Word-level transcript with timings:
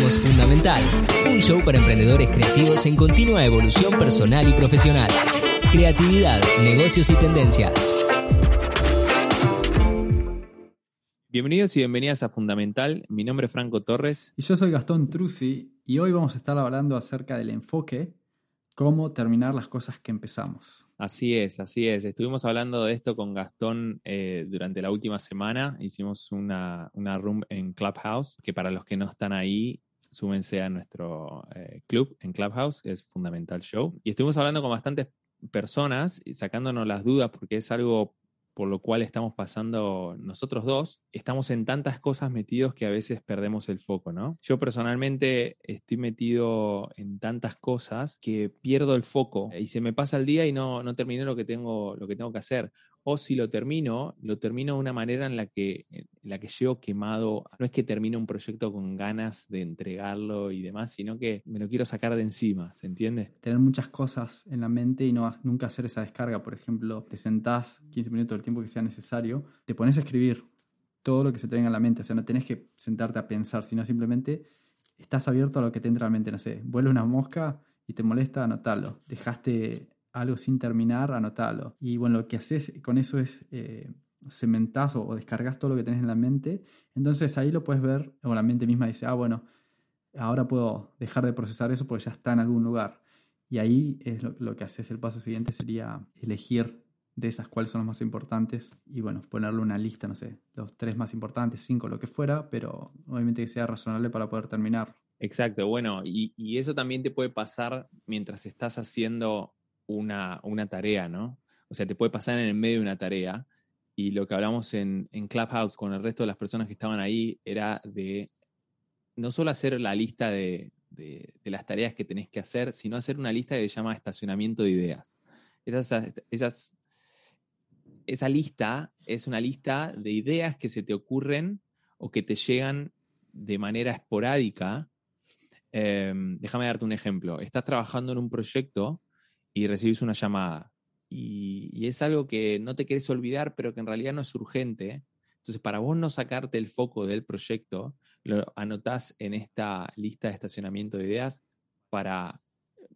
Somos 0.00 0.18
Fundamental, 0.18 0.82
un 1.26 1.40
show 1.40 1.62
para 1.62 1.76
emprendedores 1.76 2.30
creativos 2.30 2.86
en 2.86 2.96
continua 2.96 3.44
evolución 3.44 3.98
personal 3.98 4.48
y 4.48 4.54
profesional. 4.54 5.10
Creatividad, 5.70 6.40
negocios 6.62 7.10
y 7.10 7.16
tendencias. 7.16 7.74
Bienvenidos 11.28 11.76
y 11.76 11.80
bienvenidas 11.80 12.22
a 12.22 12.30
Fundamental. 12.30 13.04
Mi 13.10 13.24
nombre 13.24 13.44
es 13.44 13.52
Franco 13.52 13.82
Torres. 13.82 14.32
Y 14.38 14.42
yo 14.42 14.56
soy 14.56 14.70
Gastón 14.70 15.10
Trusi 15.10 15.74
y 15.84 15.98
hoy 15.98 16.12
vamos 16.12 16.32
a 16.32 16.38
estar 16.38 16.56
hablando 16.56 16.96
acerca 16.96 17.36
del 17.36 17.50
enfoque, 17.50 18.14
cómo 18.74 19.12
terminar 19.12 19.54
las 19.54 19.68
cosas 19.68 20.00
que 20.00 20.12
empezamos. 20.12 20.86
Así 20.96 21.36
es, 21.36 21.60
así 21.60 21.88
es. 21.88 22.06
Estuvimos 22.06 22.46
hablando 22.46 22.86
de 22.86 22.94
esto 22.94 23.16
con 23.16 23.34
Gastón 23.34 24.00
eh, 24.04 24.46
durante 24.48 24.80
la 24.80 24.90
última 24.90 25.18
semana. 25.18 25.76
Hicimos 25.78 26.32
una, 26.32 26.90
una 26.94 27.18
room 27.18 27.42
en 27.50 27.74
Clubhouse, 27.74 28.38
que 28.42 28.54
para 28.54 28.70
los 28.70 28.86
que 28.86 28.96
no 28.96 29.04
están 29.04 29.34
ahí, 29.34 29.82
súmense 30.10 30.62
a 30.62 30.68
nuestro 30.68 31.44
eh, 31.54 31.82
club 31.86 32.16
en 32.20 32.32
Clubhouse, 32.32 32.80
es 32.84 33.04
Fundamental 33.04 33.60
Show. 33.60 34.00
Y 34.02 34.10
estuvimos 34.10 34.36
hablando 34.36 34.62
con 34.62 34.70
bastantes 34.70 35.08
personas 35.50 36.20
y 36.24 36.34
sacándonos 36.34 36.86
las 36.86 37.04
dudas 37.04 37.30
porque 37.30 37.56
es 37.56 37.70
algo 37.70 38.14
por 38.54 38.68
lo 38.68 38.80
cual 38.80 39.00
estamos 39.00 39.32
pasando 39.34 40.16
nosotros 40.18 40.64
dos, 40.64 41.00
estamos 41.12 41.50
en 41.50 41.64
tantas 41.64 42.00
cosas 42.00 42.30
metidos 42.30 42.74
que 42.74 42.84
a 42.84 42.90
veces 42.90 43.22
perdemos 43.22 43.68
el 43.68 43.80
foco, 43.80 44.12
¿no? 44.12 44.38
Yo 44.42 44.58
personalmente 44.58 45.56
estoy 45.62 45.96
metido 45.96 46.90
en 46.96 47.18
tantas 47.18 47.56
cosas 47.56 48.18
que 48.20 48.50
pierdo 48.50 48.96
el 48.96 49.02
foco 49.02 49.50
y 49.58 49.68
se 49.68 49.80
me 49.80 49.92
pasa 49.92 50.16
el 50.16 50.26
día 50.26 50.46
y 50.46 50.52
no, 50.52 50.82
no 50.82 50.94
termino 50.94 51.24
lo 51.24 51.36
que, 51.36 51.44
tengo, 51.44 51.96
lo 51.96 52.06
que 52.06 52.16
tengo 52.16 52.32
que 52.32 52.38
hacer. 52.38 52.72
O 53.02 53.16
si 53.16 53.34
lo 53.34 53.48
termino, 53.48 54.14
lo 54.20 54.38
termino 54.38 54.74
de 54.74 54.80
una 54.80 54.92
manera 54.92 55.26
en 55.26 55.36
la 55.36 55.46
que, 55.46 55.86
en 55.90 56.06
la 56.22 56.38
que 56.38 56.48
llego 56.48 56.80
quemado. 56.80 57.44
No 57.58 57.64
es 57.64 57.72
que 57.72 57.82
termine 57.82 58.16
un 58.16 58.26
proyecto 58.26 58.72
con 58.72 58.96
ganas 58.96 59.48
de 59.48 59.62
entregarlo 59.62 60.50
y 60.50 60.62
demás, 60.62 60.92
sino 60.92 61.18
que 61.18 61.42
me 61.46 61.58
lo 61.58 61.68
quiero 61.68 61.84
sacar 61.84 62.14
de 62.14 62.22
encima, 62.22 62.74
¿se 62.74 62.86
entiende? 62.86 63.32
Tener 63.40 63.58
muchas 63.58 63.88
cosas 63.88 64.46
en 64.48 64.60
la 64.60 64.68
mente 64.68 65.06
y 65.06 65.12
no 65.12 65.30
nunca 65.42 65.66
hacer 65.66 65.86
esa 65.86 66.02
descarga. 66.02 66.42
Por 66.42 66.54
ejemplo, 66.54 67.04
te 67.04 67.16
sentás 67.16 67.82
15 67.90 68.10
minutos 68.10 68.36
del 68.36 68.42
tiempo 68.42 68.60
que 68.60 68.68
sea 68.68 68.82
necesario, 68.82 69.44
te 69.64 69.74
pones 69.74 69.96
a 69.96 70.00
escribir 70.00 70.44
todo 71.02 71.24
lo 71.24 71.32
que 71.32 71.38
se 71.38 71.48
te 71.48 71.56
venga 71.56 71.68
a 71.68 71.72
la 71.72 71.80
mente. 71.80 72.02
O 72.02 72.04
sea, 72.04 72.16
no 72.16 72.24
tenés 72.24 72.44
que 72.44 72.70
sentarte 72.76 73.18
a 73.18 73.26
pensar, 73.26 73.62
sino 73.62 73.84
simplemente 73.86 74.42
estás 74.98 75.28
abierto 75.28 75.58
a 75.58 75.62
lo 75.62 75.72
que 75.72 75.80
te 75.80 75.88
entra 75.88 76.06
a 76.06 76.08
la 76.08 76.12
mente. 76.12 76.30
No 76.30 76.38
sé, 76.38 76.60
vuelve 76.64 76.90
una 76.90 77.04
mosca 77.04 77.60
y 77.86 77.94
te 77.94 78.02
molesta, 78.02 78.44
anotalo. 78.44 79.00
Dejaste 79.06 79.88
algo 80.12 80.36
sin 80.36 80.58
terminar, 80.58 81.12
anotalo. 81.12 81.76
Y 81.80 81.96
bueno, 81.96 82.18
lo 82.18 82.28
que 82.28 82.36
haces 82.36 82.80
con 82.82 82.98
eso 82.98 83.18
es 83.18 83.46
eh, 83.50 83.92
cementás 84.28 84.96
o, 84.96 85.14
descargas 85.14 85.58
todo 85.58 85.70
lo 85.70 85.76
que 85.76 85.84
tenés 85.84 86.00
en 86.00 86.06
la 86.06 86.14
mente. 86.14 86.64
Entonces 86.94 87.36
ahí 87.38 87.50
lo 87.50 87.64
puedes 87.64 87.82
ver, 87.82 88.14
o 88.22 88.34
la 88.34 88.42
mente 88.42 88.66
misma 88.66 88.86
dice, 88.86 89.06
ah, 89.06 89.14
bueno, 89.14 89.44
ahora 90.16 90.46
puedo 90.46 90.94
dejar 90.98 91.24
de 91.24 91.32
procesar 91.32 91.70
eso 91.70 91.86
porque 91.86 92.04
ya 92.04 92.10
está 92.10 92.32
en 92.32 92.40
algún 92.40 92.64
lugar. 92.64 93.02
Y 93.48 93.58
ahí 93.58 93.98
es 94.04 94.22
lo, 94.22 94.56
que 94.56 94.64
haces. 94.64 94.90
El 94.90 95.00
paso 95.00 95.20
siguiente 95.20 95.52
sería 95.52 96.06
elegir 96.14 96.84
de 97.16 97.28
esas 97.28 97.48
cuáles 97.48 97.70
son 97.70 97.80
los 97.80 97.86
más 97.86 98.00
importantes 98.00 98.72
y 98.86 99.00
bueno, 99.00 99.20
ponerle 99.28 99.60
una 99.60 99.76
lista, 99.76 100.06
no 100.06 100.14
sé, 100.14 100.40
los 100.54 100.76
tres 100.76 100.96
más 100.96 101.12
importantes, 101.12 101.60
cinco, 101.60 101.88
lo 101.88 101.98
que 101.98 102.06
fuera, 102.06 102.48
pero 102.48 102.92
obviamente 103.06 103.42
que 103.42 103.48
sea 103.48 103.66
razonable 103.66 104.08
para 104.08 104.30
poder 104.30 104.46
terminar. 104.46 104.96
Exacto, 105.18 105.66
bueno, 105.66 106.00
y 106.04 106.56
eso 106.56 106.74
también 106.74 107.02
te 107.02 107.10
puede 107.10 107.28
pasar 107.28 107.90
mientras 108.06 108.46
estás 108.46 108.78
haciendo 108.78 109.54
una, 109.96 110.40
una, 110.42 110.66
tarea, 110.66 111.08
¿no? 111.08 111.38
O 111.68 111.74
sea, 111.74 111.86
te 111.86 111.94
puede 111.94 112.10
pasar 112.10 112.38
en 112.38 112.46
el 112.46 112.54
medio 112.54 112.76
de 112.76 112.82
una 112.82 112.98
tarea. 112.98 113.46
Y 113.94 114.12
lo 114.12 114.26
que 114.26 114.34
hablamos 114.34 114.72
en, 114.74 115.08
en, 115.12 115.28
Clubhouse 115.28 115.76
con 115.76 115.92
el 115.92 116.02
resto 116.02 116.22
de 116.22 116.28
las 116.28 116.36
personas 116.36 116.66
que 116.66 116.72
estaban 116.72 117.00
ahí 117.00 117.40
era 117.44 117.80
de 117.84 118.30
no 119.16 119.30
solo 119.30 119.50
hacer 119.50 119.78
la 119.80 119.94
lista 119.94 120.30
de, 120.30 120.72
de, 120.90 121.32
las 121.44 121.66
tareas 121.66 121.94
que 121.94 122.04
tenés 122.04 122.28
que 122.28 122.40
hacer, 122.40 122.72
sino 122.72 122.96
hacer 122.96 123.18
una 123.18 123.32
lista 123.32 123.56
que 123.56 123.68
se 123.68 123.76
llama 123.76 123.94
estacionamiento 123.94 124.62
de 124.62 124.70
ideas. 124.70 125.18
Esas, 125.64 126.12
esas, 126.30 126.76
esa 128.06 128.28
lista 128.28 128.92
es 129.06 129.26
una 129.26 129.40
lista 129.40 129.92
de 129.96 130.10
ideas 130.10 130.56
que 130.56 130.68
se 130.68 130.82
te 130.82 130.94
ocurren 130.94 131.60
o 131.98 132.10
que 132.10 132.22
te 132.22 132.34
llegan 132.34 132.92
de 133.32 133.58
manera 133.58 133.92
esporádica. 133.92 134.88
Eh, 135.72 136.12
déjame 136.14 136.66
darte 136.66 136.84
un 136.84 136.92
ejemplo. 136.92 137.40
Estás 137.40 137.64
trabajando 137.64 138.12
en 138.12 138.18
un 138.18 138.30
proyecto 138.30 139.00
y 139.52 139.66
recibes 139.66 140.02
una 140.02 140.12
llamada. 140.12 140.72
Y, 141.08 141.86
es 141.86 142.02
algo 142.02 142.26
que 142.26 142.58
no 142.60 142.76
te 142.76 142.86
quieres 142.86 143.08
olvidar, 143.10 143.54
pero 143.56 143.74
que 143.74 143.80
en 143.80 143.86
realidad 143.86 144.12
no 144.12 144.22
es 144.22 144.34
urgente. 144.34 145.04
Entonces, 145.38 145.60
para 145.60 145.78
vos 145.78 145.96
no 145.96 146.10
sacarte 146.10 146.58
el 146.58 146.68
foco 146.68 147.06
del 147.06 147.24
proyecto, 147.24 147.96
lo 148.22 148.44
anotás 148.54 149.16
en 149.18 149.34
esta 149.34 149.88
lista 149.96 150.28
de 150.28 150.34
estacionamiento 150.34 150.98
de 150.98 151.06
ideas 151.06 151.42
para, 151.88 152.42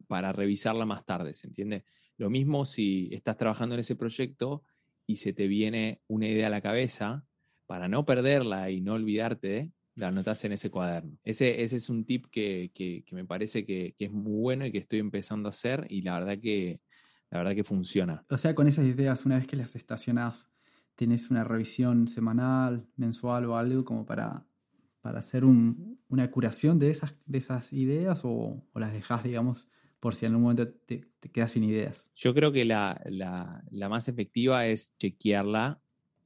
para 0.06 0.32
revisarla 0.32 0.84
más 0.86 1.04
tarde, 1.04 1.34
¿se 1.34 1.48
entiende? 1.48 1.84
Lo 2.16 2.30
mismo 2.30 2.64
si 2.64 3.08
estás 3.12 3.36
trabajando 3.36 3.74
en 3.74 3.80
ese 3.80 3.96
proyecto 3.96 4.62
y 5.06 5.16
se 5.16 5.32
te 5.32 5.48
viene 5.48 6.02
una 6.06 6.28
idea 6.28 6.46
a 6.46 6.50
la 6.50 6.60
cabeza, 6.60 7.26
para 7.66 7.88
no 7.88 8.04
perderla 8.04 8.70
y 8.70 8.80
no 8.80 8.94
olvidarte, 8.94 9.72
la 9.94 10.08
anotas 10.08 10.44
en 10.44 10.52
ese 10.52 10.70
cuaderno. 10.70 11.18
Ese, 11.22 11.62
ese 11.62 11.76
es 11.76 11.88
un 11.88 12.04
tip 12.04 12.26
que, 12.26 12.70
que, 12.74 13.04
que 13.04 13.14
me 13.14 13.24
parece 13.24 13.64
que, 13.64 13.94
que, 13.96 14.06
es 14.06 14.12
muy 14.12 14.40
bueno 14.40 14.66
y 14.66 14.72
que 14.72 14.78
estoy 14.78 14.98
empezando 14.98 15.48
a 15.48 15.50
hacer 15.50 15.86
y 15.88 16.02
la 16.02 16.18
verdad 16.18 16.38
que, 16.38 16.80
la 17.30 17.38
verdad 17.38 17.54
que 17.54 17.64
funciona. 17.64 18.24
O 18.28 18.36
sea, 18.36 18.54
con 18.54 18.66
esas 18.66 18.86
ideas, 18.86 19.24
una 19.24 19.36
vez 19.36 19.46
que 19.46 19.56
las 19.56 19.76
estacionás, 19.76 20.50
tenés 20.94 21.30
una 21.30 21.44
revisión 21.44 22.08
semanal, 22.08 22.86
mensual 22.96 23.46
o 23.46 23.56
algo 23.56 23.84
como 23.84 24.06
para, 24.06 24.46
para 25.00 25.20
hacer 25.20 25.44
un, 25.44 25.98
una 26.08 26.30
curación 26.30 26.78
de 26.78 26.90
esas, 26.90 27.14
de 27.26 27.38
esas 27.38 27.72
ideas 27.72 28.22
o, 28.24 28.62
o 28.72 28.80
las 28.80 28.92
dejás, 28.92 29.24
digamos, 29.24 29.68
por 30.00 30.14
si 30.14 30.26
en 30.26 30.32
algún 30.32 30.42
momento 30.42 30.68
te, 30.68 31.08
te 31.18 31.30
quedas 31.30 31.52
sin 31.52 31.64
ideas. 31.64 32.10
Yo 32.14 32.34
creo 32.34 32.52
que 32.52 32.64
la, 32.64 33.00
la, 33.06 33.64
la 33.70 33.88
más 33.88 34.08
efectiva 34.08 34.66
es 34.66 34.96
chequearla 34.98 35.80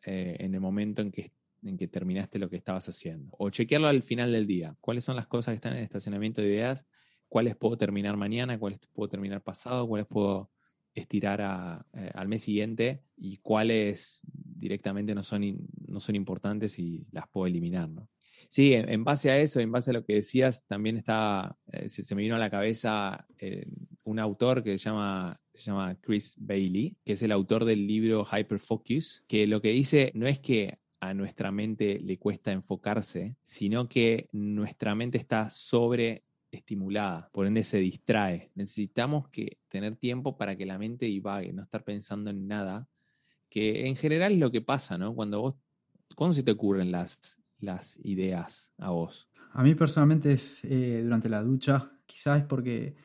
eh, 0.05 0.37
en 0.41 0.55
el 0.55 0.61
momento 0.61 1.03
en 1.03 1.13
que 1.13 1.31
en 1.63 1.77
que 1.77 1.89
terminaste 1.89 2.39
lo 2.39 2.49
que 2.49 2.57
estabas 2.57 2.89
haciendo. 2.89 3.35
O 3.39 3.51
chequearlo 3.51 3.89
al 3.89 4.03
final 4.03 4.33
del 4.33 4.47
día. 4.47 4.77
¿Cuáles 4.81 5.05
son 5.05 5.17
las 5.17 5.27
cosas 5.27 5.53
que 5.53 5.57
están 5.57 5.73
en 5.73 5.79
el 5.79 5.85
estacionamiento 5.85 6.41
de 6.41 6.49
ideas? 6.49 6.87
¿Cuáles 7.29 7.57
puedo 7.57 7.77
terminar 7.77 8.17
mañana? 8.17 8.59
¿Cuáles 8.59 8.81
puedo 8.93 9.09
terminar 9.09 9.43
pasado? 9.43 9.87
¿Cuáles 9.87 10.07
puedo 10.07 10.51
estirar 10.95 11.85
eh, 11.95 12.11
al 12.15 12.29
mes 12.29 12.43
siguiente? 12.43 13.03
¿Y 13.17 13.37
cuáles 13.37 14.21
directamente 14.23 15.15
no 15.15 15.23
son, 15.23 15.43
no 15.87 16.01
son 16.01 16.17
importantes 16.17 16.79
y 16.79 17.07
las 17.13 17.29
puedo 17.29 17.47
eliminar? 17.47 17.89
¿no? 17.89 18.09
Sí, 18.49 18.73
en, 18.75 19.05
base 19.05 19.31
a 19.31 19.39
eso, 19.39 19.61
en 19.61 19.71
base 19.71 19.91
a 19.91 19.95
lo 19.95 20.05
que 20.05 20.15
decías, 20.15 20.67
también 20.67 20.97
está, 20.97 21.57
eh, 21.73 21.89
se, 21.89 22.03
se, 22.03 22.15
me 22.15 22.23
vino 22.23 22.37
a 22.37 22.39
la 22.39 22.51
cabeza 22.51 23.27
eh, 23.39 23.67
un 24.05 24.19
autor 24.19 24.63
que 24.63 24.79
se 24.79 24.85
llama, 24.85 25.39
se 25.53 25.65
llama 25.65 25.99
Chris 26.01 26.35
Bailey, 26.39 26.97
que 27.05 27.13
es 27.13 27.23
el 27.23 27.33
autor 27.33 27.65
del 27.67 27.87
libro 27.87 28.25
Hyperfocus, 28.25 29.25
que 29.29 29.47
lo 29.47 29.61
que 29.61 29.71
dice 29.71 30.13
no 30.15 30.27
es 30.27 30.39
que 30.39 30.79
a 31.01 31.15
nuestra 31.15 31.53
mente 31.53 32.01
le 32.01 32.19
cuesta 32.19 32.53
enfocarse, 32.53 33.37
sino 33.45 33.89
que 33.89 34.29
nuestra 34.33 34.95
mente 34.95 35.19
está 35.19 35.51
sobreestimulada, 35.51 37.31
por 37.33 37.47
ende 37.47 37.63
se 37.63 37.79
distrae. 37.79 38.51
Necesitamos 38.55 39.29
que 39.29 39.59
tener 39.69 39.97
tiempo 39.97 40.37
para 40.37 40.57
que 40.57 40.67
la 40.67 40.79
mente 40.79 41.07
divague, 41.07 41.53
no 41.53 41.63
estar 41.63 41.85
pensando 41.85 42.31
en 42.31 42.47
nada, 42.47 42.89
que 43.49 43.87
en 43.87 43.97
general 43.97 44.33
es 44.33 44.39
lo 44.39 44.51
que 44.51 44.61
pasa, 44.61 44.99
¿no? 44.99 45.15
Cuando 45.15 45.41
vos, 45.41 45.55
¿cuándo 46.17 46.35
se 46.35 46.43
te 46.43 46.53
ocurren 46.53 46.91
las, 46.91 47.41
las 47.59 47.99
ideas 48.05 48.73
a 48.79 48.91
vos? 48.91 49.29
A 49.53 49.63
mí 49.63 49.75
personalmente 49.75 50.33
es 50.33 50.61
eh, 50.65 51.01
durante 51.03 51.29
la 51.29 51.43
ducha, 51.43 51.93
quizás 52.07 52.41
es 52.41 52.47
porque 52.47 52.97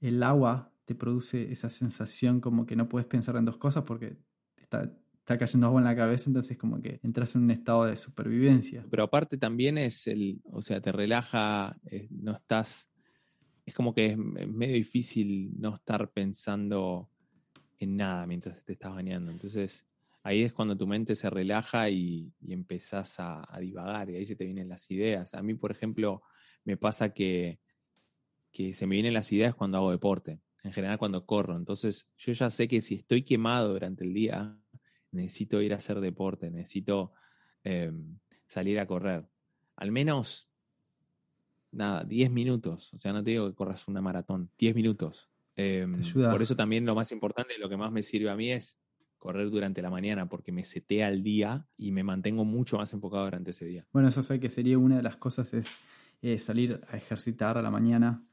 el 0.00 0.22
agua 0.22 0.72
te 0.84 0.94
produce 0.94 1.52
esa 1.52 1.68
sensación 1.68 2.40
como 2.40 2.66
que 2.66 2.76
no 2.76 2.88
puedes 2.88 3.06
pensar 3.06 3.36
en 3.36 3.44
dos 3.44 3.58
cosas 3.58 3.84
porque 3.84 4.16
está 4.56 4.92
está 5.20 5.38
cayendo 5.38 5.68
agua 5.68 5.80
en 5.80 5.84
la 5.84 5.96
cabeza, 5.96 6.28
entonces 6.28 6.58
como 6.58 6.80
que 6.80 7.00
entras 7.02 7.34
en 7.34 7.42
un 7.42 7.50
estado 7.50 7.84
de 7.84 7.96
supervivencia. 7.96 8.84
Pero 8.90 9.04
aparte 9.04 9.36
también 9.36 9.78
es 9.78 10.06
el, 10.06 10.40
o 10.44 10.62
sea, 10.62 10.80
te 10.80 10.92
relaja, 10.92 11.76
eh, 11.86 12.08
no 12.10 12.32
estás, 12.32 12.90
es 13.64 13.74
como 13.74 13.94
que 13.94 14.06
es 14.06 14.18
medio 14.18 14.74
difícil 14.74 15.52
no 15.58 15.76
estar 15.76 16.10
pensando 16.10 17.10
en 17.78 17.96
nada 17.96 18.26
mientras 18.26 18.64
te 18.64 18.72
estás 18.72 18.92
bañando. 18.92 19.30
Entonces 19.30 19.86
ahí 20.22 20.42
es 20.42 20.52
cuando 20.52 20.76
tu 20.76 20.86
mente 20.86 21.14
se 21.14 21.30
relaja 21.30 21.88
y, 21.90 22.32
y 22.40 22.52
empezás 22.52 23.20
a, 23.20 23.44
a, 23.48 23.60
divagar 23.60 24.10
y 24.10 24.16
ahí 24.16 24.26
se 24.26 24.36
te 24.36 24.44
vienen 24.44 24.68
las 24.68 24.90
ideas. 24.90 25.34
A 25.34 25.42
mí, 25.42 25.54
por 25.54 25.70
ejemplo, 25.70 26.22
me 26.64 26.76
pasa 26.76 27.12
que, 27.14 27.60
que 28.52 28.74
se 28.74 28.86
me 28.86 28.96
vienen 28.96 29.14
las 29.14 29.32
ideas 29.32 29.54
cuando 29.54 29.78
hago 29.78 29.90
deporte, 29.90 30.40
en 30.62 30.72
general 30.72 30.98
cuando 30.98 31.24
corro. 31.24 31.56
Entonces 31.56 32.08
yo 32.18 32.32
ya 32.32 32.50
sé 32.50 32.68
que 32.68 32.82
si 32.82 32.96
estoy 32.96 33.22
quemado 33.22 33.72
durante 33.72 34.04
el 34.04 34.12
día, 34.12 34.58
necesito 35.12 35.60
ir 35.60 35.72
a 35.72 35.76
hacer 35.76 36.00
deporte, 36.00 36.50
necesito 36.50 37.12
eh, 37.64 37.92
salir 38.46 38.78
a 38.80 38.86
correr. 38.86 39.28
Al 39.76 39.92
menos, 39.92 40.50
nada, 41.72 42.04
10 42.04 42.30
minutos. 42.30 42.92
O 42.94 42.98
sea, 42.98 43.12
no 43.12 43.22
te 43.22 43.30
digo 43.30 43.48
que 43.48 43.54
corras 43.54 43.88
una 43.88 44.00
maratón, 44.00 44.50
10 44.58 44.74
minutos. 44.74 45.30
Eh, 45.56 45.86
por 46.14 46.40
eso 46.40 46.56
también 46.56 46.86
lo 46.86 46.94
más 46.94 47.12
importante, 47.12 47.58
lo 47.58 47.68
que 47.68 47.76
más 47.76 47.92
me 47.92 48.02
sirve 48.02 48.30
a 48.30 48.36
mí 48.36 48.50
es 48.50 48.80
correr 49.18 49.50
durante 49.50 49.82
la 49.82 49.90
mañana 49.90 50.28
porque 50.28 50.50
me 50.50 50.64
setea 50.64 51.08
el 51.08 51.22
día 51.22 51.66
y 51.76 51.92
me 51.92 52.02
mantengo 52.02 52.44
mucho 52.44 52.78
más 52.78 52.92
enfocado 52.94 53.24
durante 53.24 53.50
ese 53.50 53.66
día. 53.66 53.86
Bueno, 53.92 54.08
eso 54.08 54.22
sé 54.22 54.40
que 54.40 54.48
sería 54.48 54.78
una 54.78 54.96
de 54.96 55.02
las 55.02 55.16
cosas 55.16 55.52
es 55.52 55.70
eh, 56.22 56.38
salir 56.38 56.80
a 56.88 56.96
ejercitar 56.96 57.58
a 57.58 57.62
la 57.62 57.70
mañana, 57.70 58.24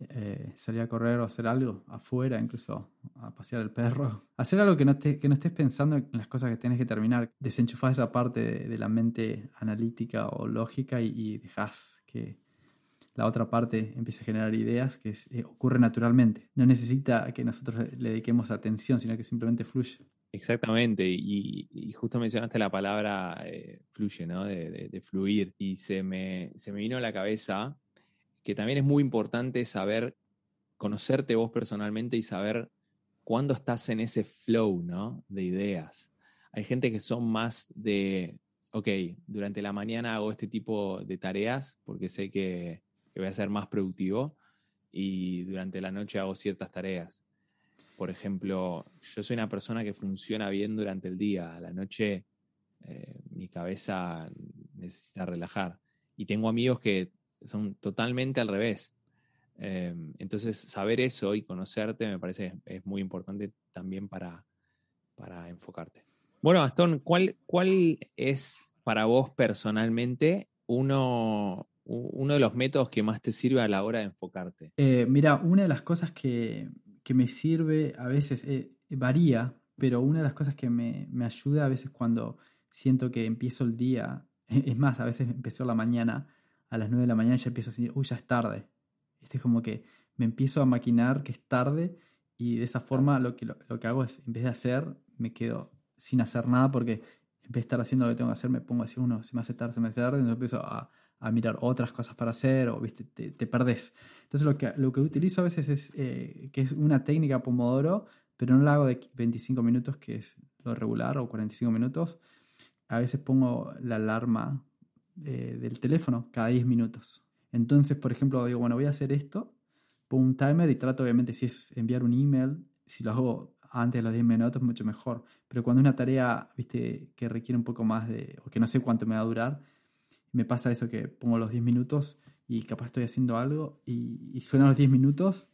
eh, 0.00 0.54
salir 0.56 0.80
a 0.80 0.88
correr 0.88 1.20
o 1.20 1.24
hacer 1.24 1.46
algo 1.46 1.84
afuera, 1.88 2.40
incluso 2.40 2.90
a 3.22 3.34
pasear 3.34 3.62
el 3.62 3.70
perro. 3.70 4.28
Hacer 4.36 4.60
algo 4.60 4.76
que 4.76 4.84
no, 4.84 4.92
estés 4.92 5.52
pensando 5.52 5.96
en 5.96 6.08
las 6.12 6.28
cosas 6.28 6.50
que 6.50 6.56
tienes 6.56 6.78
que 6.78 6.86
terminar. 6.86 7.32
Desenchufar 7.38 7.92
esa 7.92 8.10
parte 8.10 8.68
de, 8.68 8.78
la 8.78 8.88
mente 8.88 9.50
analítica 9.54 10.28
o 10.28 10.46
lógica 10.46 11.00
y, 11.00 11.08
y 11.08 11.38
dejas 11.38 12.02
que 12.06 12.42
la 13.14 13.26
otra 13.26 13.48
parte 13.48 13.92
empiece 13.96 14.22
a 14.22 14.24
generar 14.24 14.54
ideas 14.54 14.96
que 14.96 15.14
eh, 15.30 15.44
ocurre 15.44 15.78
naturalmente. 15.78 16.50
No 16.54 16.64
necesita 16.66 17.32
que 17.32 17.44
nosotros 17.44 17.92
le 17.96 18.10
dediquemos 18.10 18.50
atención, 18.50 18.98
sino 18.98 19.16
que 19.16 19.22
simplemente 19.22 19.64
fluye. 19.64 19.98
Exactamente, 20.34 21.04
y, 21.06 21.92
justo 21.92 22.18
mencionaste 22.18 22.58
la 22.58 22.70
palabra 22.70 23.42
eh, 23.44 23.82
fluye, 23.90 24.26
¿no? 24.26 24.44
De, 24.44 25.02
fluir, 25.02 25.54
y 25.58 25.76
se 25.76 26.02
me, 26.02 26.50
se 26.54 26.72
me 26.72 26.80
vino 26.80 26.96
a 26.96 27.00
la 27.00 27.12
cabeza 27.12 27.78
que 28.42 28.54
también 28.54 28.78
es 28.78 28.84
muy 28.84 29.02
importante 29.02 29.62
saber 29.66 30.16
conocerte 30.78 31.36
vos 31.36 31.50
personalmente 31.50 32.16
y 32.16 32.22
saber 32.22 32.72
cuándo 33.24 33.54
estás 33.54 33.88
en 33.88 34.00
ese 34.00 34.24
flow, 34.24 34.82
¿no? 34.82 35.24
De 35.28 35.42
ideas. 35.42 36.10
Hay 36.52 36.64
gente 36.64 36.90
que 36.90 37.00
son 37.00 37.24
más 37.30 37.68
de, 37.74 38.38
ok, 38.72 38.88
durante 39.26 39.62
la 39.62 39.72
mañana 39.72 40.14
hago 40.14 40.30
este 40.30 40.46
tipo 40.46 41.02
de 41.04 41.18
tareas 41.18 41.78
porque 41.84 42.08
sé 42.08 42.30
que, 42.30 42.82
que 43.12 43.20
voy 43.20 43.28
a 43.28 43.32
ser 43.32 43.48
más 43.48 43.68
productivo 43.68 44.36
y 44.90 45.44
durante 45.44 45.80
la 45.80 45.90
noche 45.90 46.18
hago 46.18 46.34
ciertas 46.34 46.70
tareas. 46.70 47.24
Por 47.96 48.10
ejemplo, 48.10 48.84
yo 49.00 49.22
soy 49.22 49.34
una 49.34 49.48
persona 49.48 49.84
que 49.84 49.94
funciona 49.94 50.50
bien 50.50 50.76
durante 50.76 51.08
el 51.08 51.16
día. 51.16 51.56
A 51.56 51.60
la 51.60 51.72
noche 51.72 52.26
eh, 52.84 53.22
mi 53.30 53.48
cabeza 53.48 54.30
necesita 54.74 55.24
relajar. 55.24 55.78
Y 56.16 56.26
tengo 56.26 56.48
amigos 56.48 56.80
que 56.80 57.12
son 57.44 57.74
totalmente 57.76 58.40
al 58.40 58.48
revés. 58.48 58.94
Em, 59.58 60.12
entonces, 60.18 60.58
saber 60.58 61.00
eso 61.00 61.34
y 61.34 61.42
conocerte 61.42 62.06
me 62.06 62.18
parece 62.18 62.54
es 62.64 62.84
muy 62.84 63.00
importante 63.00 63.52
también 63.70 64.08
para, 64.08 64.44
para 65.14 65.48
enfocarte. 65.48 66.04
Bueno, 66.40 66.60
Gastón, 66.60 66.98
¿cuál, 66.98 67.36
¿cuál 67.46 67.98
es 68.16 68.64
para 68.82 69.04
vos 69.04 69.30
personalmente 69.30 70.48
uno, 70.66 71.68
uno 71.84 72.34
de 72.34 72.40
los 72.40 72.54
métodos 72.54 72.88
que 72.88 73.02
más 73.02 73.20
te 73.20 73.32
sirve 73.32 73.62
a 73.62 73.68
la 73.68 73.84
hora 73.84 74.00
de 74.00 74.06
enfocarte? 74.06 74.72
Eh, 74.76 75.06
mira, 75.08 75.36
una 75.36 75.62
de 75.62 75.68
las 75.68 75.82
cosas 75.82 76.10
que, 76.10 76.68
que 77.02 77.14
me 77.14 77.28
sirve 77.28 77.94
a 77.98 78.08
veces, 78.08 78.44
eh, 78.44 78.72
varía, 78.90 79.54
pero 79.76 80.00
una 80.00 80.18
de 80.18 80.24
las 80.24 80.34
cosas 80.34 80.54
que 80.54 80.70
me, 80.70 81.06
me, 81.10 81.24
ayuda 81.24 81.66
a 81.66 81.68
veces 81.68 81.90
cuando 81.90 82.38
siento 82.70 83.10
que 83.10 83.24
empiezo 83.24 83.64
el 83.64 83.76
día, 83.76 84.26
es 84.48 84.76
más, 84.76 85.00
a 85.00 85.04
veces 85.04 85.28
empezó 85.28 85.64
la 85.64 85.74
mañana, 85.74 86.26
a 86.70 86.78
las 86.78 86.88
9 86.88 87.02
de 87.02 87.08
la 87.08 87.14
mañana 87.14 87.36
ya 87.36 87.48
empiezo 87.48 87.70
a 87.70 87.72
decir, 87.72 87.92
uy, 87.94 88.04
ya 88.04 88.16
es 88.16 88.24
tarde. 88.24 88.66
Este 89.22 89.38
es 89.38 89.42
como 89.42 89.62
que 89.62 89.84
me 90.16 90.24
empiezo 90.24 90.62
a 90.62 90.66
maquinar 90.66 91.22
que 91.22 91.32
es 91.32 91.42
tarde 91.42 91.96
y 92.36 92.56
de 92.56 92.64
esa 92.64 92.80
forma 92.80 93.18
lo 93.18 93.36
que, 93.36 93.46
lo, 93.46 93.80
que 93.80 93.86
hago 93.86 94.04
es, 94.04 94.20
en 94.26 94.32
vez 94.32 94.42
de 94.44 94.48
hacer, 94.48 94.96
me 95.18 95.32
quedo 95.32 95.72
sin 95.96 96.20
hacer 96.20 96.48
nada 96.48 96.70
porque 96.70 96.92
en 96.92 97.52
vez 97.52 97.54
de 97.54 97.60
estar 97.60 97.80
haciendo 97.80 98.06
lo 98.06 98.12
que 98.12 98.16
tengo 98.16 98.30
que 98.30 98.34
hacer, 98.34 98.50
me 98.50 98.60
pongo 98.60 98.82
a 98.82 98.86
decir, 98.86 99.00
uno, 99.00 99.22
se 99.22 99.34
me 99.34 99.40
hace 99.40 99.54
tarde, 99.54 99.74
se 99.74 99.80
me 99.80 99.88
hace 99.88 100.00
tarde, 100.00 100.18
entonces 100.18 100.34
empiezo 100.34 100.58
a, 100.64 100.90
a 101.22 101.30
mirar 101.30 101.58
otras 101.60 101.92
cosas 101.92 102.16
para 102.16 102.32
hacer 102.32 102.68
o 102.68 102.80
¿viste? 102.80 103.04
Te, 103.04 103.30
te, 103.30 103.46
perdés. 103.46 103.94
Entonces 104.24 104.44
lo 104.44 104.58
que, 104.58 104.72
lo 104.76 104.92
que 104.92 105.00
utilizo 105.00 105.40
a 105.40 105.44
veces 105.44 105.68
es 105.68 105.92
eh, 105.96 106.50
que 106.52 106.62
es 106.62 106.72
una 106.72 107.04
técnica 107.04 107.42
Pomodoro, 107.42 108.06
pero 108.36 108.56
no 108.56 108.64
la 108.64 108.74
hago 108.74 108.86
de 108.86 109.00
25 109.14 109.62
minutos, 109.62 109.96
que 109.98 110.16
es 110.16 110.36
lo 110.64 110.74
regular, 110.74 111.18
o 111.18 111.28
45 111.28 111.70
minutos. 111.70 112.18
A 112.88 112.98
veces 112.98 113.20
pongo 113.20 113.72
la 113.80 113.96
alarma 113.96 114.64
eh, 115.24 115.58
del 115.60 115.78
teléfono 115.78 116.28
cada 116.32 116.48
10 116.48 116.66
minutos. 116.66 117.24
Entonces, 117.52 117.96
por 117.96 118.10
ejemplo, 118.12 118.44
digo, 118.46 118.58
bueno, 118.58 118.74
voy 118.74 118.86
a 118.86 118.90
hacer 118.90 119.12
esto, 119.12 119.54
pongo 120.08 120.24
un 120.24 120.36
timer 120.36 120.68
y 120.70 120.76
trato 120.76 121.02
obviamente 121.02 121.32
si 121.32 121.46
es 121.46 121.76
enviar 121.76 122.02
un 122.02 122.12
email, 122.12 122.66
si 122.86 123.04
lo 123.04 123.12
hago 123.12 123.56
antes 123.70 124.00
de 124.00 124.02
los 124.02 124.12
10 124.12 124.24
minutos, 124.24 124.60
mucho 124.62 124.84
mejor. 124.84 125.24
Pero 125.48 125.62
cuando 125.62 125.80
es 125.80 125.84
una 125.84 125.96
tarea, 125.96 126.50
viste, 126.56 127.12
que 127.14 127.28
requiere 127.28 127.56
un 127.56 127.64
poco 127.64 127.84
más 127.84 128.08
de, 128.08 128.38
o 128.44 128.50
que 128.50 128.60
no 128.60 128.66
sé 128.66 128.80
cuánto 128.80 129.06
me 129.06 129.14
va 129.14 129.20
a 129.20 129.24
durar, 129.24 129.60
me 130.32 130.44
pasa 130.44 130.72
eso 130.72 130.88
que 130.88 131.08
pongo 131.08 131.38
los 131.38 131.50
10 131.50 131.62
minutos 131.62 132.18
y 132.48 132.62
capaz 132.62 132.86
estoy 132.86 133.04
haciendo 133.04 133.36
algo 133.36 133.80
y, 133.86 134.32
y 134.34 134.58
los 134.58 134.76
10 134.76 134.90
minutos 134.90 135.48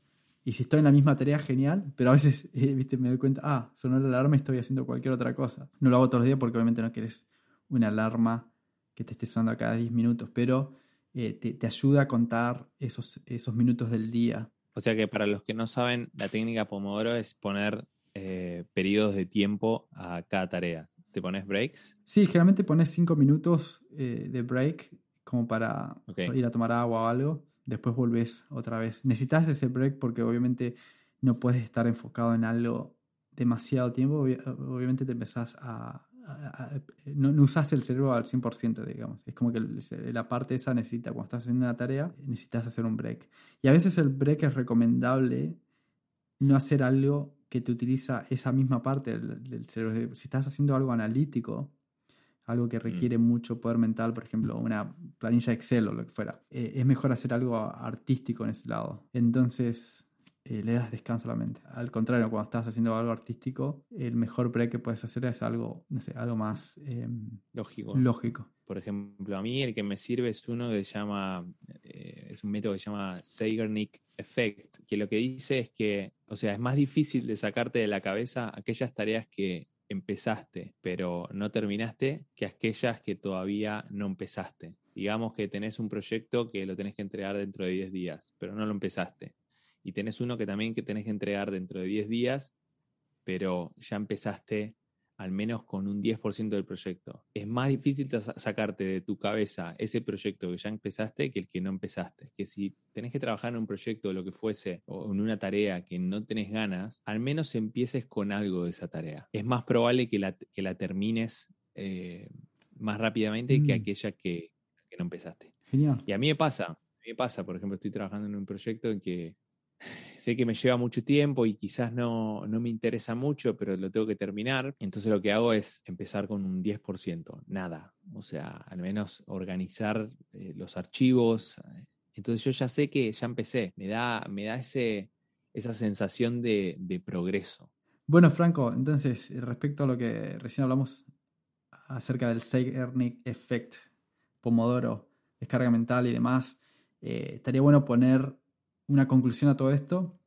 y 0.48 0.52
si 0.52 0.62
estoy 0.62 0.78
en 0.78 0.86
la 0.86 0.92
misma 0.92 1.14
tarea, 1.14 1.38
genial, 1.38 1.92
pero 1.94 2.08
a 2.08 2.14
veces 2.14 2.48
eh, 2.54 2.72
¿viste? 2.72 2.96
me 2.96 3.10
doy 3.10 3.18
cuenta, 3.18 3.42
ah, 3.44 3.70
sonó 3.74 4.00
la 4.00 4.08
alarma 4.08 4.34
y 4.34 4.38
estoy 4.38 4.56
haciendo 4.56 4.86
cualquier 4.86 5.12
otra 5.12 5.34
cosa. 5.34 5.68
No 5.78 5.90
lo 5.90 5.96
hago 5.96 6.08
todos 6.08 6.20
los 6.20 6.26
días 6.26 6.38
porque 6.38 6.56
obviamente 6.56 6.80
no 6.80 6.90
quieres 6.90 7.28
una 7.68 7.88
alarma 7.88 8.50
que 8.94 9.04
te 9.04 9.12
esté 9.12 9.26
sonando 9.26 9.58
cada 9.58 9.74
10 9.74 9.92
minutos, 9.92 10.30
pero 10.32 10.72
eh, 11.14 11.32
te, 11.34 11.55
te, 11.55 11.66
ayuda 11.66 12.02
a 12.02 12.08
contar 12.08 12.69
esos, 12.78 13.20
esos 13.26 13.55
minutos 13.55 13.90
del 13.90 14.10
día. 14.10 14.50
O 14.75 14.81
sea 14.81 14.94
que 14.94 15.08
para 15.08 15.26
los 15.26 15.43
que 15.43 15.55
no 15.55 15.66
saben, 15.66 16.10
la 16.14 16.28
técnica 16.28 16.66
Pomodoro 16.66 17.14
es 17.16 17.34
poner 17.34 17.88
eh, 18.14 18.64
periodos 18.75 19.14
de 19.14 19.26
tiempo 19.26 19.88
a 19.93 20.22
cada 20.22 20.49
tarea. 20.49 20.88
¿Te 21.12 21.22
pones 21.22 21.46
breaks? 21.46 22.00
Sí, 22.02 22.26
generalmente 22.26 22.64
pones 22.64 22.90
cinco 22.90 23.14
minutos 23.14 23.84
eh, 23.96 24.28
de 24.28 24.43
break 24.43 24.90
como 25.22 25.46
para, 25.46 25.96
ir 26.34 26.44
a 26.44 26.50
tomar 26.50 26.72
agua 26.72 27.02
o 27.02 27.06
algo. 27.06 27.44
Después 27.64 27.94
volvés 27.94 28.44
otra 28.50 28.78
vez. 28.81 29.05
Necesitas 29.05 29.46
ese 29.49 29.69
break 29.69 29.99
porque 29.99 30.22
obviamente 30.22 30.75
no 31.20 31.38
puedes 31.38 31.62
estar 31.62 31.87
enfocado 31.87 32.34
en 32.34 32.44
algo 32.44 32.96
demasiado 33.32 33.93
tiempo. 33.93 34.20
Obviamente 34.20 35.05
te 35.05 35.12
empezás 35.12 35.56
a... 35.60 36.07
no, 37.14 37.30
usas 37.42 37.72
el 37.72 37.82
cerebro 37.82 38.12
al 38.12 38.25
100%, 38.25 38.84
digamos. 38.84 39.20
Es 39.26 39.34
como 39.34 39.52
que 39.52 39.60
la 40.12 40.28
parte 40.28 40.54
esa 40.54 40.75
necesita, 40.75 41.10
cuando 41.10 41.25
estás 41.25 41.44
haciendo 41.44 41.64
una 41.64 41.76
tarea, 41.76 42.14
necesitas 42.26 42.66
hacer 42.66 42.84
un 42.84 42.96
break. 42.96 43.28
Y 43.62 43.69
a 43.69 43.72
veces 43.72 43.98
el 43.98 44.08
break 44.08 44.42
es 44.44 44.54
recomendable 44.54 45.56
no 46.40 46.56
hacer 46.56 46.82
algo 46.82 47.36
que 47.48 47.60
te 47.60 47.72
utiliza 47.72 48.25
esa 48.30 48.52
misma 48.52 48.82
parte 48.82 49.19
del, 49.19 49.66
cerebro. 49.66 50.14
Si 50.14 50.25
estás 50.25 50.46
haciendo 50.46 50.76
algo 50.76 50.92
analítico, 50.92 51.72
algo 52.44 52.69
que 52.69 52.78
mm. 52.78 52.82
requiere 52.82 53.19
mucho 53.19 53.60
poder 53.60 53.78
mental, 53.78 54.12
por 54.12 54.24
ejemplo, 54.24 54.58
una 54.58 54.94
planilla 55.19 55.52
Excel 55.52 55.88
o 55.88 55.92
lo 55.92 56.04
que 56.04 56.12
fuera, 56.12 56.42
eh, 56.50 56.72
es 56.76 56.86
mejor 56.86 57.12
hacer 57.12 57.32
algo 57.32 57.56
artístico 57.56 58.44
en 58.44 58.50
ese 58.50 58.69
lado. 58.69 59.08
Entonces, 59.12 60.07
eh, 60.50 60.62
le 60.64 60.72
das 60.72 60.90
descanso 60.90 61.28
a 61.28 61.32
la 61.32 61.36
mente. 61.36 61.60
Al 61.74 61.90
contrario, 61.90 62.30
cuando 62.30 62.44
estás 62.44 62.66
haciendo 62.66 62.96
algo 62.96 63.12
artístico, 63.12 63.84
el 63.94 64.16
mejor 64.16 64.50
break 64.50 64.70
que 64.70 64.78
puedes 64.78 65.04
hacer 65.04 65.26
es 65.26 65.42
algo, 65.42 65.84
no 65.90 66.00
sé, 66.00 66.14
algo 66.16 66.36
más 66.36 66.78
em, 66.86 67.38
lógico. 67.52 67.94
lógico. 67.94 68.50
Por 68.64 68.78
ejemplo, 68.78 69.36
a 69.36 69.42
mí 69.42 69.62
el 69.62 69.74
que 69.74 69.82
me 69.82 69.98
sirve 69.98 70.30
es 70.30 70.48
uno 70.48 70.70
que 70.70 70.84
se 70.86 70.94
llama, 70.94 71.46
eh, 71.82 72.28
es 72.30 72.44
un 72.44 72.50
método 72.50 72.72
que 72.72 72.78
se 72.78 72.86
llama 72.86 73.18
Zeigarnik 73.22 74.00
Effect, 74.17 74.86
que 74.86 74.96
lo 74.96 75.06
que 75.06 75.17
dice 75.17 75.58
es 75.58 75.70
que, 75.70 76.14
o 76.26 76.34
sea, 76.34 76.55
es 76.55 76.58
más 76.58 76.76
difícil 76.76 77.26
de 77.26 77.36
sacarte 77.36 77.81
de 77.81 77.86
la 77.86 78.00
cabeza 78.00 78.50
aquellas 78.55 78.94
tareas 78.94 79.26
que 79.26 79.67
empezaste 79.90 80.74
pero 80.82 81.28
no 81.32 81.50
terminaste 81.50 82.26
que 82.34 82.44
aquellas 82.44 83.00
que 83.00 83.17
todavía 83.17 83.84
no 83.90 84.06
empezaste. 84.06 84.74
Digamos 84.94 85.34
que 85.34 85.48
tenés 85.48 85.78
un 85.78 85.88
proyecto 85.88 86.50
que 86.50 86.67
lo 86.67 86.74
tenés 86.74 86.94
que 86.94 87.02
entregar 87.02 87.36
dentro 87.36 87.64
de 87.64 87.70
10 87.72 87.93
días, 87.93 88.34
pero 88.38 88.55
no 88.55 88.67
lo 88.67 88.72
empezaste 88.72 89.34
y 89.88 89.92
tenés 89.92 90.20
uno 90.20 90.36
que 90.36 90.44
también 90.44 90.74
que 90.74 90.82
tenés 90.82 91.04
que 91.04 91.10
entregar 91.10 91.50
dentro 91.50 91.80
de 91.80 91.86
10 91.86 92.10
días, 92.10 92.54
pero 93.24 93.72
ya 93.78 93.96
empezaste 93.96 94.76
al 95.16 95.32
menos 95.32 95.64
con 95.64 95.88
un 95.88 96.02
10% 96.02 96.50
del 96.50 96.66
proyecto. 96.66 97.24
Es 97.32 97.46
más 97.46 97.70
difícil 97.70 98.06
sacarte 98.10 98.84
de 98.84 99.00
tu 99.00 99.18
cabeza 99.18 99.74
ese 99.78 100.02
proyecto 100.02 100.50
que 100.50 100.58
ya 100.58 100.68
empezaste 100.68 101.30
que 101.30 101.38
el 101.38 101.48
que 101.48 101.62
no 101.62 101.70
empezaste. 101.70 102.30
Que 102.34 102.46
si 102.46 102.76
tenés 102.92 103.10
que 103.12 103.18
trabajar 103.18 103.54
en 103.54 103.60
un 103.60 103.66
proyecto 103.66 104.10
o 104.10 104.12
lo 104.12 104.22
que 104.22 104.30
fuese, 104.30 104.82
o 104.84 105.10
en 105.10 105.22
una 105.22 105.38
tarea 105.38 105.86
que 105.86 105.98
no 105.98 106.22
tenés 106.24 106.50
ganas, 106.50 107.02
al 107.06 107.18
menos 107.18 107.54
empieces 107.54 108.06
con 108.06 108.30
algo 108.30 108.64
de 108.64 108.70
esa 108.70 108.88
tarea. 108.88 109.30
Es 109.32 109.44
más 109.44 109.64
probable 109.64 110.06
que 110.06 110.18
la, 110.18 110.36
que 110.36 110.60
la 110.60 110.74
termines 110.74 111.52
eh, 111.74 112.28
más 112.76 112.98
rápidamente 112.98 113.62
que 113.62 113.72
mm. 113.72 113.80
aquella 113.80 114.12
que, 114.12 114.52
que 114.90 114.96
no 114.98 115.04
empezaste. 115.04 115.54
Genial. 115.64 116.04
Y 116.06 116.12
a 116.12 116.18
mí 116.18 116.28
me 116.28 116.36
pasa, 116.36 116.66
a 116.66 117.00
mí 117.04 117.08
me 117.08 117.14
pasa, 117.14 117.44
por 117.44 117.56
ejemplo, 117.56 117.76
estoy 117.76 117.90
trabajando 117.90 118.28
en 118.28 118.36
un 118.36 118.44
proyecto 118.44 118.90
en 118.90 119.00
que 119.00 119.34
sé 120.19 120.37
que 120.37 120.44
me 120.44 120.55
lleva 120.55 120.77
mucho 120.77 121.03
tiempo 121.03 121.47
y 121.47 121.55
quizás 121.55 121.93
no, 121.93 122.47
no, 122.47 122.61
me 122.61 122.69
interesa 122.69 123.15
mucho, 123.15 123.56
pero 123.56 123.77
lo 123.77 123.91
tengo 123.91 124.06
que 124.06 124.17
terminar. 124.17 124.75
Entonces 124.79 125.11
lo 125.11 125.23
que 125.23 125.32
hago 125.32 125.53
es 125.53 125.82
empezar 125.87 126.29
con 126.29 126.44
un 126.44 126.63
10%, 126.63 127.43
nada. 127.47 127.94
O 128.15 128.23
sea, 128.23 128.49
al 128.49 128.79
menos 128.79 129.23
organizar 129.27 130.11
eh, 130.32 130.53
los 130.56 130.77
archivos. 130.77 131.56
Entonces 132.15 132.44
yo 132.44 132.51
ya 132.51 132.69
sé 132.69 132.91
que 132.91 133.13
ya 133.13 133.27
empecé. 133.27 133.73
Me 133.77 133.87
da, 133.87 134.27
me 134.29 134.44
da 134.44 134.56
ese, 134.56 135.11
esa 135.53 135.73
sensación 135.73 136.43
de, 136.43 137.03
progreso. 137.05 137.70
Bueno, 138.06 138.31
Franco, 138.31 138.73
entonces, 138.73 139.31
respecto 139.41 139.85
a 139.85 139.87
lo 139.87 139.99
que 139.99 140.39
recién 140.39 140.63
hablamos 140.65 141.05
acerca 141.89 142.29
del 142.29 142.43
Zeigarnik 142.43 143.20
Effect, 143.25 143.75
Pomodoro, 144.41 145.11
descarga 145.39 145.70
mental 145.70 146.06
y 146.06 146.13
demás, 146.13 146.61
eh, 147.01 147.32
estaría 147.35 147.61
bueno 147.61 147.85
poner 147.85 148.37
una 148.88 149.06
conclusión 149.06 149.50
a 149.50 149.56
todo 149.56 149.70
esto 149.70 150.18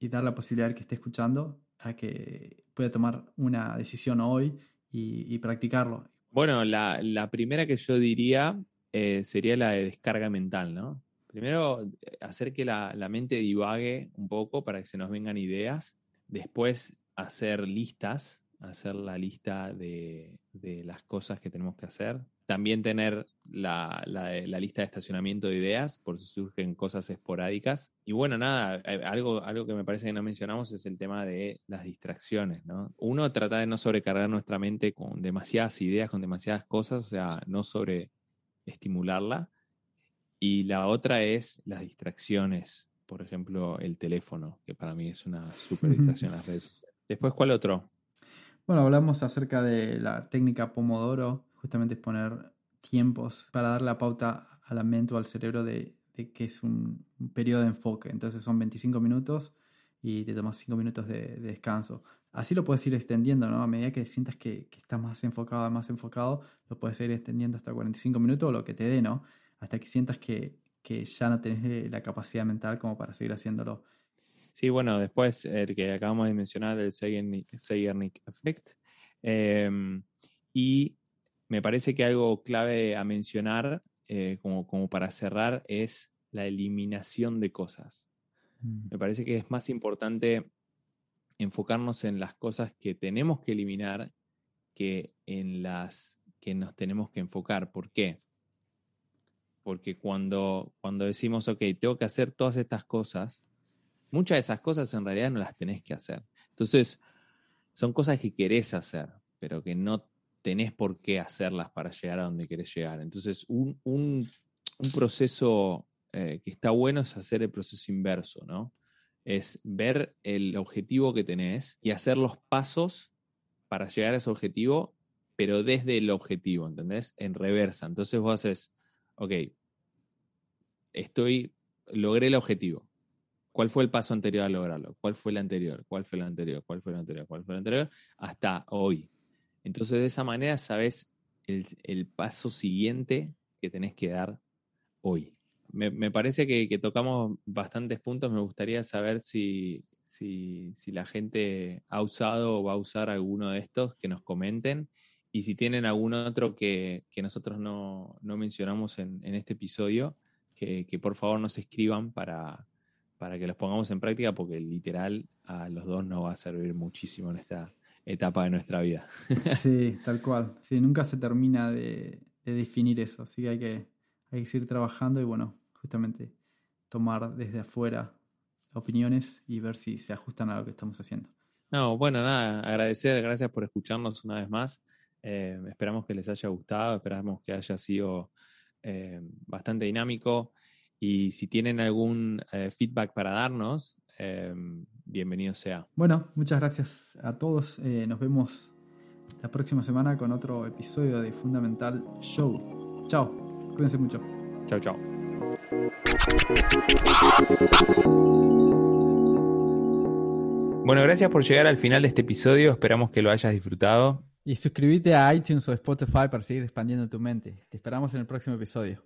y 0.00 0.08
dar 0.08 0.24
la 0.24 0.34
posibilidad 0.34 0.68
al 0.68 0.74
que 0.74 0.80
esté 0.80 0.96
escuchando 0.96 1.60
a 1.78 1.94
que 1.94 2.64
pueda 2.74 2.90
tomar 2.90 3.32
una 3.36 3.76
decisión 3.76 4.20
hoy 4.20 4.58
y, 4.90 5.38
practicarlo. 5.38 6.10
Bueno, 6.30 6.64
la, 6.64 7.28
primera 7.30 7.66
que 7.66 7.76
yo 7.76 7.98
diría 7.98 8.62
eh, 8.92 9.22
sería 9.24 9.56
la 9.56 9.70
de 9.70 9.84
descarga 9.84 10.28
mental, 10.28 10.74
¿no? 10.74 11.02
Primero, 11.26 11.82
eh, 11.82 12.18
hacer 12.20 12.52
que 12.52 12.64
la, 12.64 12.92
la 12.94 13.08
mente 13.08 13.36
divague 13.36 14.10
un 14.16 14.28
poco 14.28 14.64
para 14.64 14.80
que 14.80 14.86
se 14.86 14.98
nos 14.98 15.10
vengan 15.10 15.38
ideas. 15.38 15.96
Después, 16.28 17.04
hacer 17.16 17.66
listas, 17.66 18.41
hacer 18.62 18.94
la 18.94 19.18
lista 19.18 19.72
de, 19.72 20.38
de 20.52 20.84
las 20.84 21.02
cosas 21.02 21.40
que 21.40 21.50
tenemos 21.50 21.76
que 21.76 21.86
hacer. 21.86 22.20
También 22.46 22.82
tener 22.82 23.26
la, 23.44 24.02
la, 24.06 24.40
la, 24.46 24.60
lista 24.60 24.82
de 24.82 24.86
estacionamiento 24.86 25.48
de 25.48 25.56
ideas 25.56 25.98
por 25.98 26.18
si 26.18 26.26
surgen 26.26 26.74
cosas 26.74 27.08
esporádicas. 27.10 27.92
Y 28.04 28.12
bueno, 28.12 28.38
nada, 28.38 28.82
eh, 28.84 29.02
algo, 29.04 29.42
algo 29.42 29.66
que 29.66 29.74
me 29.74 29.84
parece 29.84 30.06
que 30.06 30.12
no 30.12 30.22
mencionamos 30.22 30.70
es 30.72 30.86
el 30.86 30.98
tema 30.98 31.24
de 31.24 31.60
las 31.66 31.84
distracciones. 31.84 32.64
¿no? 32.64 32.92
Uno 32.98 33.30
trata 33.32 33.58
de 33.58 33.66
no 33.66 33.78
sobrecargar 33.78 34.28
nuestra 34.28 34.58
mente 34.58 34.92
con 34.92 35.22
demasiadas 35.22 35.80
ideas, 35.80 36.10
con 36.10 36.20
demasiadas 36.20 36.64
cosas, 36.64 37.06
o 37.06 37.08
sea, 37.08 37.40
no 37.46 37.62
sobreestimularla. 37.62 39.50
Y 40.38 40.64
la 40.64 40.88
otra 40.88 41.22
es 41.22 41.62
las 41.64 41.80
distracciones, 41.80 42.90
por 43.06 43.22
ejemplo, 43.22 43.78
el 43.78 43.96
teléfono, 43.96 44.60
que 44.64 44.74
para 44.74 44.94
mí 44.94 45.08
es 45.08 45.26
una 45.26 45.52
súper 45.52 45.90
distracción 45.90 46.32
las 46.32 46.46
redes 46.46 46.64
sociales. 46.64 46.96
Después, 47.08 47.32
¿cuál 47.34 47.52
otro? 47.52 47.92
Bueno, 48.66 48.82
hablamos 48.82 49.22
acerca 49.22 49.60
de 49.60 49.98
la 49.98 50.22
técnica 50.22 50.72
Pomodoro, 50.72 51.44
justamente 51.54 51.94
es 51.94 52.00
poner 52.00 52.52
tiempos 52.80 53.46
para 53.52 53.70
dar 53.70 53.82
la 53.82 53.98
pauta 53.98 54.60
a 54.62 54.74
la 54.74 54.84
mente 54.84 55.14
o 55.14 55.16
al 55.16 55.26
cerebro 55.26 55.64
de, 55.64 55.96
que 56.32 56.44
es 56.44 56.62
un, 56.62 57.04
un, 57.18 57.28
periodo 57.30 57.62
de 57.62 57.68
enfoque. 57.68 58.08
Entonces 58.10 58.42
son 58.42 58.58
25 58.58 59.00
minutos 59.00 59.54
y 60.00 60.24
te 60.24 60.32
tomas 60.34 60.56
5 60.58 60.76
minutos 60.76 61.08
de, 61.08 61.36
de, 61.36 61.40
descanso. 61.40 62.04
Así 62.30 62.54
lo 62.54 62.64
puedes 62.64 62.86
ir 62.86 62.94
extendiendo, 62.94 63.48
¿no? 63.48 63.62
A 63.62 63.66
medida 63.66 63.90
que 63.90 64.06
sientas 64.06 64.36
que, 64.36 64.68
que, 64.68 64.78
estás 64.78 65.00
más 65.00 65.22
enfocado, 65.24 65.68
más 65.70 65.90
enfocado, 65.90 66.42
lo 66.68 66.78
puedes 66.78 67.00
ir 67.00 67.10
extendiendo 67.10 67.56
hasta 67.56 67.72
45 67.72 68.20
minutos 68.20 68.48
o 68.48 68.52
lo 68.52 68.64
que 68.64 68.74
te 68.74 68.84
dé, 68.84 69.02
¿no? 69.02 69.24
Hasta 69.60 69.78
que 69.78 69.86
sientas 69.86 70.18
que, 70.18 70.56
que 70.82 71.04
ya 71.04 71.28
no 71.28 71.40
tenés 71.40 71.90
la 71.90 72.00
capacidad 72.02 72.44
mental 72.44 72.78
como 72.78 72.96
para 72.96 73.12
seguir 73.12 73.32
haciéndolo. 73.32 73.82
Sí, 74.52 74.68
bueno, 74.68 74.98
después 74.98 75.44
el 75.44 75.74
que 75.74 75.92
acabamos 75.92 76.26
de 76.26 76.34
mencionar, 76.34 76.78
el 76.78 76.92
Zeigarnik 76.92 78.22
Effect. 78.26 78.70
Eh, 79.22 79.70
y 80.52 80.96
me 81.48 81.62
parece 81.62 81.94
que 81.94 82.04
algo 82.04 82.42
clave 82.42 82.96
a 82.96 83.04
mencionar, 83.04 83.82
eh, 84.08 84.38
como, 84.42 84.66
como, 84.66 84.88
para 84.88 85.10
cerrar, 85.10 85.62
es 85.66 86.12
la 86.30 86.46
eliminación 86.46 87.40
de 87.40 87.52
cosas. 87.52 88.08
Mm. 88.60 88.88
Me 88.90 88.98
parece 88.98 89.24
que 89.24 89.36
es 89.36 89.50
más 89.50 89.68
importante 89.68 90.50
enfocarnos 91.38 92.04
en 92.04 92.20
las 92.20 92.34
cosas 92.34 92.72
que 92.74 92.94
tenemos 92.94 93.40
que 93.40 93.52
eliminar 93.52 94.12
que 94.74 95.14
en 95.26 95.62
las 95.62 96.20
que 96.40 96.54
nos 96.54 96.74
tenemos 96.74 97.10
que 97.10 97.20
enfocar. 97.20 97.72
¿Por 97.72 97.90
qué? 97.92 98.22
Porque 99.62 99.98
cuando, 99.98 100.74
cuando 100.80 101.04
decimos, 101.04 101.48
ok, 101.48 101.60
tengo 101.78 101.98
que 101.98 102.04
hacer 102.04 102.32
todas 102.32 102.56
estas 102.56 102.84
cosas, 102.84 103.44
muchas 104.12 104.36
de 104.36 104.40
esas 104.40 104.60
cosas 104.60 104.92
en 104.94 105.04
realidad 105.04 105.32
no 105.32 105.40
las 105.40 105.56
tenés 105.56 105.82
que 105.82 105.94
hacer. 105.94 106.22
Entonces, 106.50 107.00
son 107.72 107.92
cosas 107.92 108.20
que 108.20 108.32
querés 108.32 108.74
hacer, 108.74 109.08
pero 109.40 109.62
que 109.62 109.74
no 109.74 110.08
tenés 110.42 110.72
por 110.72 111.00
qué 111.00 111.18
hacerlas 111.18 111.70
para 111.70 111.90
llegar 111.90 112.20
a 112.20 112.24
donde 112.24 112.46
querés 112.46 112.72
llegar. 112.74 113.00
Entonces, 113.00 113.44
un, 113.48 113.80
un, 113.82 114.30
un 114.78 114.90
proceso 114.92 115.88
eh, 116.12 116.40
que 116.44 116.50
está 116.50 116.70
bueno 116.70 117.00
es 117.00 117.16
hacer 117.16 117.42
el 117.42 117.50
proceso 117.50 117.90
inverso, 117.90 118.44
¿no? 118.46 118.72
Es 119.24 119.60
ver 119.64 120.14
el 120.22 120.56
objetivo 120.56 121.14
que 121.14 121.24
tenés 121.24 121.78
y 121.80 121.90
hacer 121.90 122.18
los 122.18 122.36
pasos 122.48 123.12
para 123.68 123.88
llegar 123.88 124.12
a 124.12 124.18
ese 124.18 124.28
objetivo, 124.28 124.94
pero 125.36 125.62
desde 125.62 125.96
el 125.96 126.10
objetivo, 126.10 126.66
¿entendés? 126.66 127.14
En 127.16 127.32
reversa. 127.32 127.86
Entonces 127.86 128.20
vos 128.20 128.34
haces, 128.34 128.74
ok, 129.14 129.32
estoy, 130.92 131.54
logré 131.86 132.26
el 132.26 132.34
objetivo. 132.34 132.91
¿Cuál 133.52 133.68
fue 133.68 133.84
el 133.84 133.90
paso 133.90 134.14
anterior 134.14 134.44
a 134.44 134.48
lograrlo? 134.48 134.96
¿Cuál 134.98 135.14
fue 135.14 135.30
el 135.30 135.38
anterior? 135.38 135.84
¿Cuál 135.86 136.06
fue 136.06 136.18
el 136.18 136.24
anterior? 136.24 136.64
¿Cuál 136.64 136.80
fue 136.80 136.92
el 136.92 136.98
anterior? 136.98 137.26
¿Cuál 137.26 137.44
fue 137.44 137.54
el 137.54 137.58
anterior? 137.58 137.90
Hasta 138.16 138.64
hoy. 138.70 139.10
Entonces, 139.62 140.00
de 140.00 140.06
esa 140.06 140.24
manera 140.24 140.56
sabes 140.56 141.14
el, 141.46 141.66
el 141.82 142.06
paso 142.06 142.48
siguiente 142.48 143.34
que 143.60 143.68
tenés 143.68 143.94
que 143.94 144.08
dar 144.08 144.40
hoy. 145.02 145.34
Me, 145.70 145.90
me 145.90 146.10
parece 146.10 146.46
que, 146.46 146.78
tocamos 146.78 147.38
bastantes 147.44 148.00
puntos. 148.00 148.32
Me 148.32 148.40
gustaría 148.40 148.82
saber 148.84 149.20
si, 149.22 149.84
si, 150.04 150.72
si, 150.74 150.90
la 150.90 151.04
gente 151.04 151.84
ha 151.88 152.02
usado 152.02 152.58
o 152.58 152.64
va 152.64 152.72
a 152.72 152.76
usar 152.76 153.10
alguno 153.10 153.50
de 153.50 153.58
estos, 153.60 153.94
que 153.96 154.08
nos 154.08 154.22
comenten. 154.22 154.88
Y 155.30 155.42
si 155.42 155.54
tienen 155.54 155.84
algún 155.84 156.14
otro 156.14 156.54
que, 156.54 157.04
que 157.10 157.22
nosotros 157.22 157.58
no, 157.58 158.16
no 158.22 158.36
mencionamos 158.38 158.98
en, 158.98 159.20
en, 159.24 159.34
este 159.34 159.54
episodio, 159.54 160.16
que 160.54 160.98
por 161.00 161.16
favor 161.16 161.40
nos 161.40 161.58
escriban 161.58 162.12
para, 162.12 162.68
para 163.22 163.38
que 163.38 163.46
los 163.46 163.54
pongamos 163.54 163.88
en 163.92 164.00
práctica, 164.00 164.32
porque 164.32 164.58
literal 164.58 165.28
a 165.44 165.68
los 165.68 165.86
dos 165.86 166.04
nos 166.04 166.24
va 166.24 166.32
a 166.32 166.36
servir 166.36 166.74
muchísimo 166.74 167.30
en 167.30 167.36
esta 167.36 167.72
etapa 168.04 168.42
de 168.42 168.50
nuestra 168.50 168.80
vida. 168.80 169.06
Sí, 169.54 169.96
tal 170.04 170.20
cual. 170.20 170.58
Sí, 170.60 170.80
nunca 170.80 171.04
se 171.04 171.18
termina 171.18 171.70
de, 171.70 172.20
de 172.44 172.52
definir 172.52 172.98
eso, 172.98 173.22
así 173.22 173.42
que 173.42 173.48
hay, 173.50 173.58
que 173.60 173.86
hay 174.32 174.40
que 174.40 174.46
seguir 174.46 174.66
trabajando 174.66 175.20
y 175.20 175.24
bueno, 175.24 175.56
justamente 175.74 176.32
tomar 176.88 177.36
desde 177.36 177.60
afuera 177.60 178.12
opiniones 178.72 179.44
y 179.46 179.60
ver 179.60 179.76
si 179.76 179.98
se 179.98 180.12
ajustan 180.12 180.50
a 180.50 180.56
lo 180.56 180.64
que 180.64 180.72
estamos 180.72 180.98
haciendo. 180.98 181.28
No, 181.70 181.96
bueno, 181.96 182.24
nada, 182.24 182.58
agradecer, 182.58 183.22
gracias 183.22 183.48
por 183.52 183.62
escucharnos 183.62 184.24
una 184.24 184.40
vez 184.40 184.48
más. 184.48 184.82
Eh, 185.22 185.60
esperamos 185.68 186.06
que 186.06 186.14
les 186.14 186.28
haya 186.28 186.48
gustado, 186.48 186.96
esperamos 186.96 187.40
que 187.40 187.52
haya 187.52 187.78
sido 187.78 188.32
eh, 188.82 189.20
bastante 189.46 189.84
dinámico. 189.84 190.50
Y 191.04 191.32
si 191.32 191.48
tienen 191.48 191.80
algún 191.80 192.40
eh, 192.52 192.70
feedback 192.70 193.12
para 193.12 193.32
darnos, 193.32 193.96
eh, 194.20 194.54
bienvenido 195.04 195.52
sea. 195.52 195.88
Bueno, 195.96 196.28
muchas 196.36 196.60
gracias 196.60 197.18
a 197.24 197.36
todos. 197.38 197.80
Eh, 197.80 198.06
nos 198.06 198.20
vemos 198.20 198.72
la 199.42 199.50
próxima 199.50 199.82
semana 199.82 200.16
con 200.16 200.30
otro 200.30 200.64
episodio 200.64 201.20
de 201.20 201.32
Fundamental 201.32 202.04
Show. 202.20 203.04
Chao, 203.08 203.32
cuídense 203.72 203.98
mucho. 203.98 204.22
Chao, 204.66 204.78
chao. 204.78 204.96
Bueno, 210.86 211.02
gracias 211.02 211.28
por 211.32 211.42
llegar 211.42 211.66
al 211.66 211.78
final 211.78 212.02
de 212.02 212.08
este 212.08 212.20
episodio. 212.20 212.70
Esperamos 212.70 213.10
que 213.10 213.22
lo 213.22 213.32
hayas 213.32 213.52
disfrutado. 213.52 214.22
Y 214.44 214.54
suscríbete 214.54 215.16
a 215.16 215.34
iTunes 215.34 215.68
o 215.68 215.72
Spotify 215.72 216.28
para 216.30 216.42
seguir 216.42 216.62
expandiendo 216.62 217.08
tu 217.08 217.18
mente. 217.18 217.66
Te 217.70 217.76
esperamos 217.76 218.14
en 218.14 218.20
el 218.20 218.26
próximo 218.28 218.54
episodio. 218.54 219.02